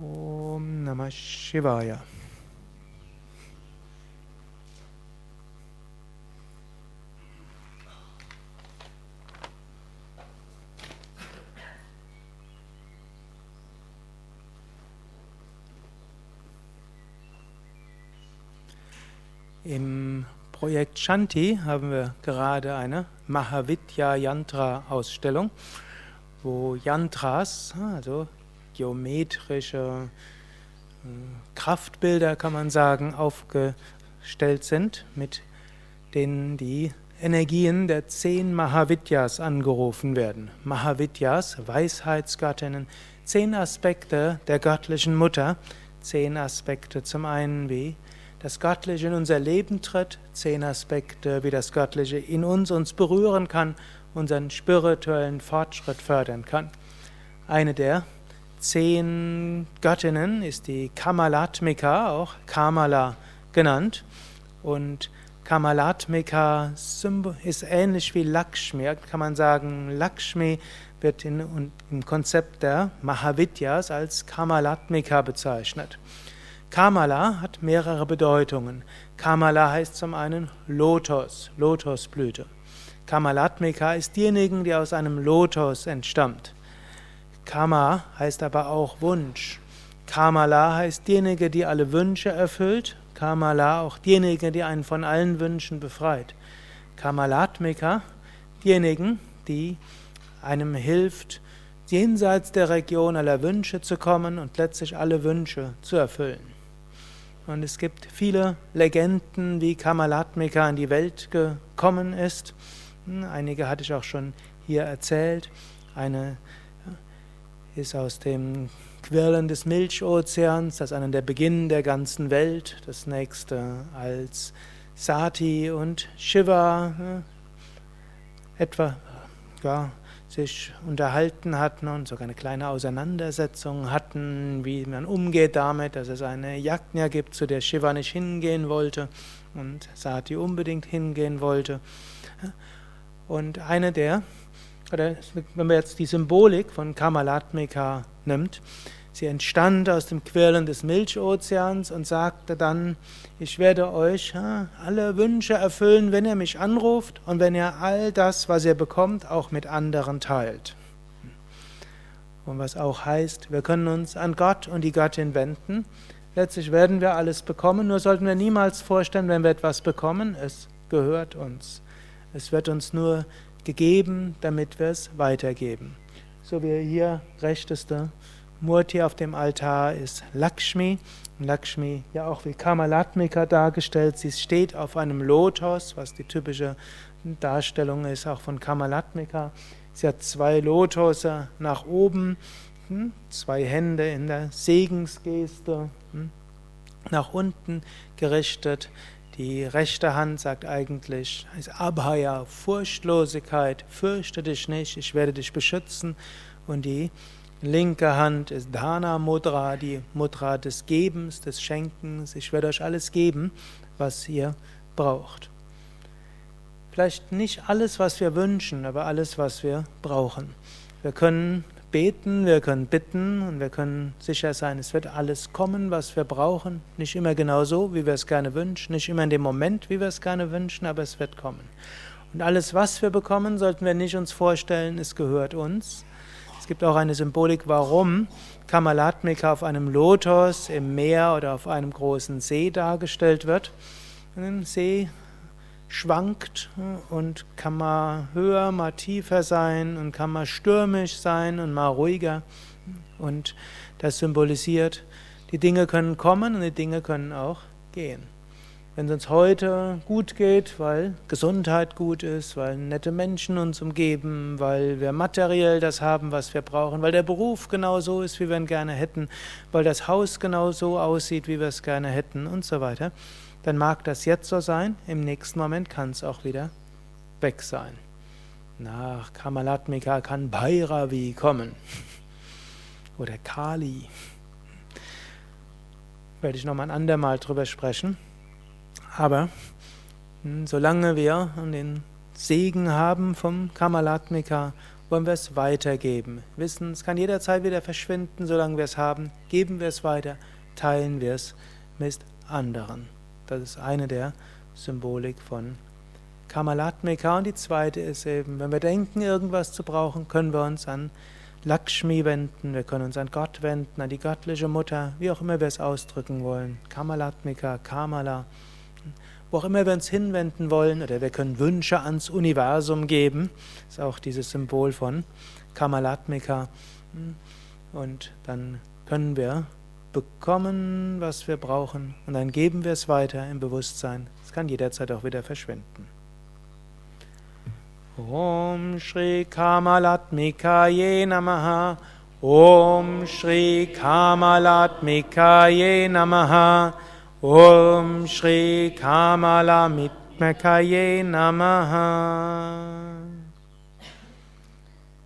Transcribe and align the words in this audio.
Om 0.00 0.84
Namah 0.84 1.10
Shivaya. 1.10 1.98
Im 19.64 20.24
Projekt 20.52 20.98
Shanti 20.98 21.58
haben 21.62 21.90
wir 21.90 22.14
gerade 22.22 22.74
eine 22.74 23.04
Mahavidya 23.26 24.14
Yantra 24.14 24.84
Ausstellung, 24.88 25.50
wo 26.42 26.74
Yantras, 26.76 27.74
also 27.94 28.26
geometrische 28.80 30.08
äh, 31.04 31.08
Kraftbilder, 31.54 32.34
kann 32.34 32.54
man 32.54 32.70
sagen, 32.70 33.14
aufgestellt 33.14 34.64
sind, 34.64 35.04
mit 35.14 35.42
denen 36.14 36.56
die 36.56 36.92
Energien 37.20 37.88
der 37.88 38.08
zehn 38.08 38.54
Mahavidyas 38.54 39.38
angerufen 39.38 40.16
werden. 40.16 40.50
Mahavidyas, 40.64 41.58
Weisheitsgöttinnen, 41.66 42.86
zehn 43.24 43.54
Aspekte 43.54 44.40
der 44.46 44.58
göttlichen 44.58 45.14
Mutter, 45.14 45.58
zehn 46.00 46.38
Aspekte 46.38 47.02
zum 47.02 47.26
einen 47.26 47.68
wie 47.68 47.96
das 48.38 48.60
Göttliche 48.60 49.08
in 49.08 49.12
unser 49.12 49.38
Leben 49.38 49.82
tritt, 49.82 50.18
zehn 50.32 50.64
Aspekte, 50.64 51.42
wie 51.42 51.50
das 51.50 51.72
Göttliche 51.72 52.16
in 52.16 52.44
uns 52.44 52.70
uns 52.70 52.94
berühren 52.94 53.46
kann, 53.46 53.74
unseren 54.14 54.48
spirituellen 54.48 55.42
Fortschritt 55.42 56.00
fördern 56.00 56.46
kann. 56.46 56.70
Eine 57.46 57.74
der 57.74 58.06
zehn 58.60 59.66
Göttinnen 59.80 60.42
ist 60.42 60.68
die 60.68 60.90
Kamalatmika, 60.94 62.10
auch 62.10 62.34
Kamala 62.46 63.16
genannt. 63.52 64.04
Und 64.62 65.10
Kamalatmika 65.44 66.72
ist 67.42 67.64
ähnlich 67.68 68.14
wie 68.14 68.22
Lakshmi. 68.22 68.94
Kann 69.10 69.18
man 69.18 69.34
sagen, 69.34 69.90
Lakshmi 69.90 70.60
wird 71.00 71.24
in, 71.24 71.72
im 71.90 72.04
Konzept 72.04 72.62
der 72.62 72.90
Mahavidyas 73.02 73.90
als 73.90 74.26
Kamalatmika 74.26 75.22
bezeichnet. 75.22 75.98
Kamala 76.68 77.40
hat 77.40 77.62
mehrere 77.62 78.06
Bedeutungen. 78.06 78.84
Kamala 79.16 79.70
heißt 79.72 79.96
zum 79.96 80.14
einen 80.14 80.50
Lotus, 80.68 81.50
Lotusblüte. 81.56 82.46
Kamalatmika 83.06 83.94
ist 83.94 84.14
diejenige, 84.14 84.62
die 84.62 84.74
aus 84.74 84.92
einem 84.92 85.18
Lotus 85.18 85.86
entstammt. 85.86 86.54
Kama 87.50 88.04
heißt 88.16 88.44
aber 88.44 88.68
auch 88.68 89.00
Wunsch. 89.00 89.58
Kamala 90.06 90.76
heißt 90.76 91.08
diejenige, 91.08 91.50
die 91.50 91.66
alle 91.66 91.90
Wünsche 91.90 92.28
erfüllt. 92.28 92.96
Kamala 93.14 93.80
auch 93.80 93.98
diejenige, 93.98 94.52
die 94.52 94.62
einen 94.62 94.84
von 94.84 95.02
allen 95.02 95.40
Wünschen 95.40 95.80
befreit. 95.80 96.36
Kamalatmika, 96.94 98.02
diejenigen, 98.62 99.18
die 99.48 99.78
einem 100.42 100.76
hilft, 100.76 101.40
jenseits 101.88 102.52
der 102.52 102.68
Region 102.68 103.16
aller 103.16 103.42
Wünsche 103.42 103.80
zu 103.80 103.96
kommen 103.96 104.38
und 104.38 104.56
letztlich 104.56 104.96
alle 104.96 105.24
Wünsche 105.24 105.74
zu 105.82 105.96
erfüllen. 105.96 106.54
Und 107.48 107.64
es 107.64 107.78
gibt 107.78 108.06
viele 108.06 108.54
Legenden, 108.74 109.60
wie 109.60 109.74
Kamalatmika 109.74 110.70
in 110.70 110.76
die 110.76 110.88
Welt 110.88 111.32
gekommen 111.32 112.12
ist. 112.12 112.54
Hm, 113.06 113.24
einige 113.24 113.68
hatte 113.68 113.82
ich 113.82 113.92
auch 113.92 114.04
schon 114.04 114.34
hier 114.68 114.82
erzählt. 114.82 115.50
Eine 115.96 116.36
ist 117.80 117.94
aus 117.94 118.18
dem 118.18 118.68
Quirlen 119.02 119.48
des 119.48 119.64
Milchozeans, 119.64 120.76
das 120.76 120.90
ist 120.90 120.96
einer 120.96 121.08
der 121.08 121.22
Beginn 121.22 121.70
der 121.70 121.82
ganzen 121.82 122.30
Welt. 122.30 122.76
Das 122.84 123.06
nächste 123.06 123.86
als 123.98 124.52
Sati 124.94 125.70
und 125.70 126.08
Shiva 126.18 127.22
etwa 128.58 128.96
ja, 129.62 129.90
sich 130.28 130.72
unterhalten 130.86 131.58
hatten 131.58 131.88
und 131.88 132.06
sogar 132.06 132.24
eine 132.24 132.34
kleine 132.34 132.68
Auseinandersetzung 132.68 133.90
hatten, 133.90 134.62
wie 134.66 134.84
man 134.84 135.06
umgeht 135.06 135.56
damit, 135.56 135.96
dass 135.96 136.08
es 136.08 136.20
eine 136.20 136.58
Yajna 136.58 137.08
gibt, 137.08 137.34
zu 137.34 137.46
der 137.46 137.62
Shiva 137.62 137.94
nicht 137.94 138.12
hingehen 138.12 138.68
wollte 138.68 139.08
und 139.54 139.88
Sati 139.94 140.36
unbedingt 140.36 140.84
hingehen 140.84 141.40
wollte. 141.40 141.80
Und 143.26 143.58
eine 143.58 143.90
der, 143.90 144.22
oder 144.92 145.16
wenn 145.54 145.66
man 145.66 145.76
jetzt 145.76 145.98
die 145.98 146.06
Symbolik 146.06 146.70
von 146.70 146.94
Kamalatmika 146.94 148.04
nimmt, 148.24 148.60
Sie 149.12 149.26
entstand 149.26 149.90
aus 149.90 150.06
dem 150.06 150.22
Quirlen 150.24 150.66
des 150.66 150.82
Milchozeans 150.82 151.90
und 151.90 152.06
sagte 152.06 152.56
dann, 152.56 152.96
ich 153.38 153.58
werde 153.58 153.92
euch 153.92 154.34
alle 154.34 155.16
Wünsche 155.16 155.54
erfüllen, 155.54 156.12
wenn 156.12 156.24
ihr 156.24 156.36
mich 156.36 156.58
anruft 156.60 157.20
und 157.26 157.40
wenn 157.40 157.54
ihr 157.54 157.74
all 157.80 158.12
das, 158.12 158.48
was 158.48 158.64
ihr 158.64 158.74
bekommt, 158.74 159.28
auch 159.28 159.50
mit 159.50 159.66
anderen 159.66 160.20
teilt. 160.20 160.76
Und 162.46 162.58
was 162.58 162.76
auch 162.76 163.04
heißt, 163.04 163.50
wir 163.50 163.62
können 163.62 163.88
uns 163.88 164.16
an 164.16 164.36
Gott 164.36 164.68
und 164.68 164.82
die 164.82 164.92
Göttin 164.92 165.34
wenden. 165.34 165.84
Letztlich 166.36 166.70
werden 166.70 167.00
wir 167.00 167.14
alles 167.14 167.42
bekommen, 167.42 167.88
nur 167.88 167.98
sollten 167.98 168.24
wir 168.24 168.36
niemals 168.36 168.80
vorstellen, 168.80 169.28
wenn 169.28 169.42
wir 169.42 169.50
etwas 169.50 169.80
bekommen, 169.80 170.36
es 170.40 170.68
gehört 170.88 171.34
uns. 171.34 171.82
Es 172.32 172.52
wird 172.52 172.68
uns 172.68 172.92
nur 172.92 173.26
gegeben, 173.64 174.36
damit 174.40 174.78
wir 174.78 174.88
es 174.88 175.10
weitergeben. 175.16 175.96
So 176.42 176.62
wie 176.62 176.82
hier 176.82 177.20
rechteste 177.40 178.10
Murti 178.60 179.02
auf 179.02 179.14
dem 179.14 179.34
Altar 179.34 179.94
ist 179.94 180.22
Lakshmi. 180.34 180.98
Lakshmi, 181.38 182.04
ja 182.12 182.26
auch 182.26 182.44
wie 182.44 182.52
Kamalatmika 182.52 183.46
dargestellt, 183.46 184.18
sie 184.18 184.30
steht 184.32 184.74
auf 184.76 184.96
einem 184.98 185.22
Lotus, 185.22 185.96
was 185.96 186.12
die 186.12 186.24
typische 186.24 186.76
Darstellung 187.24 188.04
ist, 188.04 188.26
auch 188.26 188.40
von 188.40 188.60
Kamalatmika. 188.60 189.52
Sie 189.92 190.06
hat 190.06 190.22
zwei 190.22 190.60
Lotusse 190.60 191.48
nach 191.58 191.86
oben, 191.86 192.36
hm, 192.88 193.12
zwei 193.30 193.64
Hände 193.64 194.10
in 194.10 194.26
der 194.26 194.48
Segensgeste, 194.50 195.88
hm, 196.12 196.30
nach 197.10 197.32
unten 197.32 197.82
gerichtet. 198.16 198.90
Die 199.40 199.64
rechte 199.64 200.14
Hand 200.14 200.38
sagt 200.38 200.66
eigentlich, 200.66 201.46
ist 201.58 201.70
Abhaya, 201.80 202.44
Furchtlosigkeit, 202.44 203.86
fürchte 203.88 204.42
dich 204.42 204.68
nicht, 204.68 204.98
ich 204.98 205.14
werde 205.14 205.32
dich 205.32 205.54
beschützen. 205.54 206.14
Und 206.66 206.84
die 206.84 207.10
linke 207.62 208.16
Hand 208.16 208.50
ist 208.50 208.68
Dana 208.70 209.18
Mudra, 209.18 209.78
die 209.78 210.02
Mudra 210.12 210.58
des 210.58 210.84
Gebens, 210.84 211.40
des 211.40 211.62
Schenkens. 211.62 212.36
Ich 212.36 212.52
werde 212.52 212.66
euch 212.66 212.82
alles 212.82 213.12
geben, 213.12 213.50
was 213.96 214.28
ihr 214.28 214.54
braucht. 214.94 215.48
Vielleicht 216.90 217.32
nicht 217.32 217.62
alles, 217.66 217.98
was 217.98 218.20
wir 218.20 218.34
wünschen, 218.34 218.84
aber 218.84 219.06
alles, 219.06 219.38
was 219.38 219.62
wir 219.62 219.84
brauchen. 220.02 220.54
Wir 221.00 221.12
können 221.12 221.64
beten, 221.90 222.46
wir 222.46 222.60
können 222.60 222.86
bitten 222.86 223.42
und 223.42 223.60
wir 223.60 223.68
können 223.68 224.14
sicher 224.18 224.54
sein, 224.54 224.78
es 224.78 224.94
wird 224.94 225.06
alles 225.06 225.52
kommen, 225.52 225.90
was 225.90 226.16
wir 226.16 226.24
brauchen. 226.24 226.82
Nicht 226.96 227.16
immer 227.16 227.34
genau 227.34 227.64
so, 227.64 227.94
wie 227.94 228.06
wir 228.06 228.14
es 228.14 228.26
gerne 228.26 228.54
wünschen, 228.54 228.92
nicht 228.92 229.08
immer 229.08 229.24
in 229.24 229.30
dem 229.30 229.42
Moment, 229.42 229.90
wie 229.90 230.00
wir 230.00 230.08
es 230.08 230.20
gerne 230.20 230.50
wünschen, 230.50 230.86
aber 230.86 231.02
es 231.02 231.18
wird 231.20 231.36
kommen. 231.36 231.60
Und 232.32 232.42
alles, 232.42 232.74
was 232.74 233.02
wir 233.02 233.10
bekommen, 233.10 233.58
sollten 233.58 233.84
wir 233.84 233.94
nicht 233.94 234.16
uns 234.16 234.32
vorstellen, 234.32 234.98
es 234.98 235.16
gehört 235.16 235.54
uns, 235.54 236.04
gibt 236.70 236.84
auch 236.84 236.94
eine 236.94 237.16
Symbolik, 237.16 237.62
warum 237.66 238.28
Kamalatmika 238.68 239.54
auf 239.54 239.64
einem 239.64 239.88
Lotus 239.88 240.68
im 240.68 240.94
Meer 240.94 241.34
oder 241.36 241.54
auf 241.54 241.66
einem 241.66 241.90
großen 241.90 242.40
See 242.40 242.70
dargestellt 242.70 243.44
wird. 243.44 243.72
Ein 244.36 244.64
See 244.64 245.10
schwankt 245.90 246.70
und 247.10 247.44
kann 247.56 247.76
mal 247.76 248.28
höher, 248.32 248.70
mal 248.70 248.92
tiefer 248.92 249.42
sein 249.42 249.96
und 249.96 250.12
kann 250.12 250.30
mal 250.30 250.46
stürmisch 250.46 251.18
sein 251.18 251.58
und 251.58 251.74
mal 251.74 251.88
ruhiger. 251.88 252.42
Und 253.18 253.56
das 253.98 254.18
symbolisiert, 254.18 255.04
die 255.50 255.58
Dinge 255.58 255.86
können 255.86 256.16
kommen 256.16 256.54
und 256.54 256.60
die 256.62 256.70
Dinge 256.70 257.02
können 257.02 257.32
auch 257.32 257.62
gehen. 257.92 258.22
Wenn 258.94 259.06
es 259.06 259.12
uns 259.12 259.28
heute 259.28 260.00
gut 260.06 260.36
geht, 260.36 260.78
weil 260.78 261.14
Gesundheit 261.26 261.96
gut 261.96 262.22
ist, 262.22 262.56
weil 262.56 262.76
nette 262.76 263.10
Menschen 263.10 263.58
uns 263.58 263.82
umgeben, 263.82 264.56
weil 264.58 265.00
wir 265.00 265.12
materiell 265.12 265.80
das 265.80 266.00
haben, 266.00 266.30
was 266.30 266.54
wir 266.54 266.62
brauchen, 266.62 267.02
weil 267.02 267.12
der 267.12 267.22
Beruf 267.24 267.68
genau 267.68 268.00
so 268.00 268.22
ist, 268.22 268.38
wie 268.38 268.48
wir 268.48 268.56
ihn 268.56 268.66
gerne 268.66 268.92
hätten, 268.92 269.28
weil 269.72 269.84
das 269.84 270.06
Haus 270.06 270.38
genau 270.38 270.70
so 270.70 270.98
aussieht, 270.98 271.48
wie 271.48 271.58
wir 271.58 271.68
es 271.68 271.82
gerne 271.82 272.08
hätten 272.08 272.46
und 272.46 272.64
so 272.64 272.80
weiter, 272.80 273.10
dann 273.62 273.76
mag 273.76 274.04
das 274.04 274.24
jetzt 274.24 274.48
so 274.48 274.60
sein, 274.60 274.96
im 275.06 275.20
nächsten 275.20 275.58
Moment 275.58 275.90
kann 275.90 276.10
es 276.10 276.24
auch 276.24 276.44
wieder 276.44 276.70
weg 277.40 277.62
sein. 277.62 277.92
Nach 278.78 279.32
Kamalatmika 279.32 280.20
kann 280.20 280.50
Bhairavi 280.50 281.34
kommen 281.38 281.74
oder 283.18 283.36
Kali. 283.38 284.08
Werde 286.40 286.56
ich 286.56 286.64
nochmal 286.64 286.86
ein 286.86 286.90
andermal 286.90 287.38
drüber 287.38 287.66
sprechen. 287.66 288.16
Aber 289.18 289.50
hm, 290.42 290.66
solange 290.66 291.16
wir 291.16 291.50
den 291.56 292.02
Segen 292.32 292.90
haben 292.90 293.34
vom 293.34 293.70
Kamalatmika 293.74 294.72
wollen 295.10 295.26
wir 295.26 295.34
es 295.34 295.56
weitergeben. 295.56 296.42
Wissen, 296.56 296.92
es 296.92 297.04
kann 297.04 297.18
jederzeit 297.18 297.64
wieder 297.64 297.82
verschwinden, 297.82 298.46
solange 298.46 298.78
wir 298.78 298.84
es 298.84 298.96
haben. 298.96 299.30
Geben 299.48 299.80
wir 299.80 299.88
es 299.88 300.04
weiter, 300.04 300.36
teilen 300.76 301.20
wir 301.20 301.34
es 301.34 301.54
mit 301.98 302.20
anderen. 302.48 303.19
Das 303.50 303.62
ist 303.62 303.78
eine 303.78 304.06
der 304.06 304.32
Symbolik 304.76 305.42
von 305.42 305.76
Kamalatmika. 306.46 307.38
Und 307.38 307.48
die 307.48 307.54
zweite 307.54 308.00
ist 308.00 308.24
eben, 308.24 308.60
wenn 308.60 308.70
wir 308.70 308.78
denken, 308.78 309.22
irgendwas 309.22 309.72
zu 309.72 309.82
brauchen, 309.82 310.28
können 310.28 310.52
wir 310.52 310.62
uns 310.62 310.86
an 310.86 311.10
Lakshmi 311.64 312.24
wenden, 312.24 312.74
wir 312.74 312.84
können 312.84 313.06
uns 313.06 313.16
an 313.16 313.28
Gott 313.32 313.60
wenden, 313.60 314.00
an 314.00 314.08
die 314.08 314.18
göttliche 314.18 314.68
Mutter, 314.68 315.14
wie 315.18 315.32
auch 315.32 315.40
immer 315.40 315.58
wir 315.58 315.66
es 315.66 315.80
ausdrücken 315.80 316.44
wollen. 316.44 316.78
Kamalatmika, 316.90 317.78
Kamala, 317.78 318.44
wo 319.50 319.58
auch 319.58 319.64
immer 319.64 319.84
wir 319.84 319.94
uns 319.94 320.08
hinwenden 320.08 320.70
wollen, 320.70 321.02
oder 321.02 321.20
wir 321.20 321.30
können 321.30 321.58
Wünsche 321.58 321.98
ans 321.98 322.30
Universum 322.30 323.08
geben, 323.08 323.50
ist 323.88 323.98
auch 323.98 324.20
dieses 324.20 324.48
Symbol 324.52 324.92
von 324.92 325.24
Kamalatmika. 325.74 326.68
Und 327.92 328.30
dann 328.44 328.80
können 329.06 329.36
wir 329.36 329.66
bekommen, 330.12 331.16
was 331.20 331.48
wir 331.48 331.56
brauchen, 331.56 332.14
und 332.26 332.34
dann 332.34 332.52
geben 332.52 332.84
wir 332.84 332.92
es 332.92 333.08
weiter 333.08 333.48
im 333.50 333.60
Bewusstsein. 333.60 334.26
Es 334.44 334.52
kann 334.52 334.68
jederzeit 334.68 335.10
auch 335.12 335.24
wieder 335.24 335.42
verschwinden. 335.42 336.06
Om 338.18 339.00
Shri 339.00 339.46
Kamalatmikaye 339.48 341.24
Namaha 341.26 341.96
Om 342.42 343.26
Shri 343.26 343.88
Kamalatmikaye 343.94 346.08
Namaha 346.08 346.92
Om 347.40 348.26
Shri 348.26 348.94
Kamalatmikaye 348.98 351.22
Namaha 351.24 353.39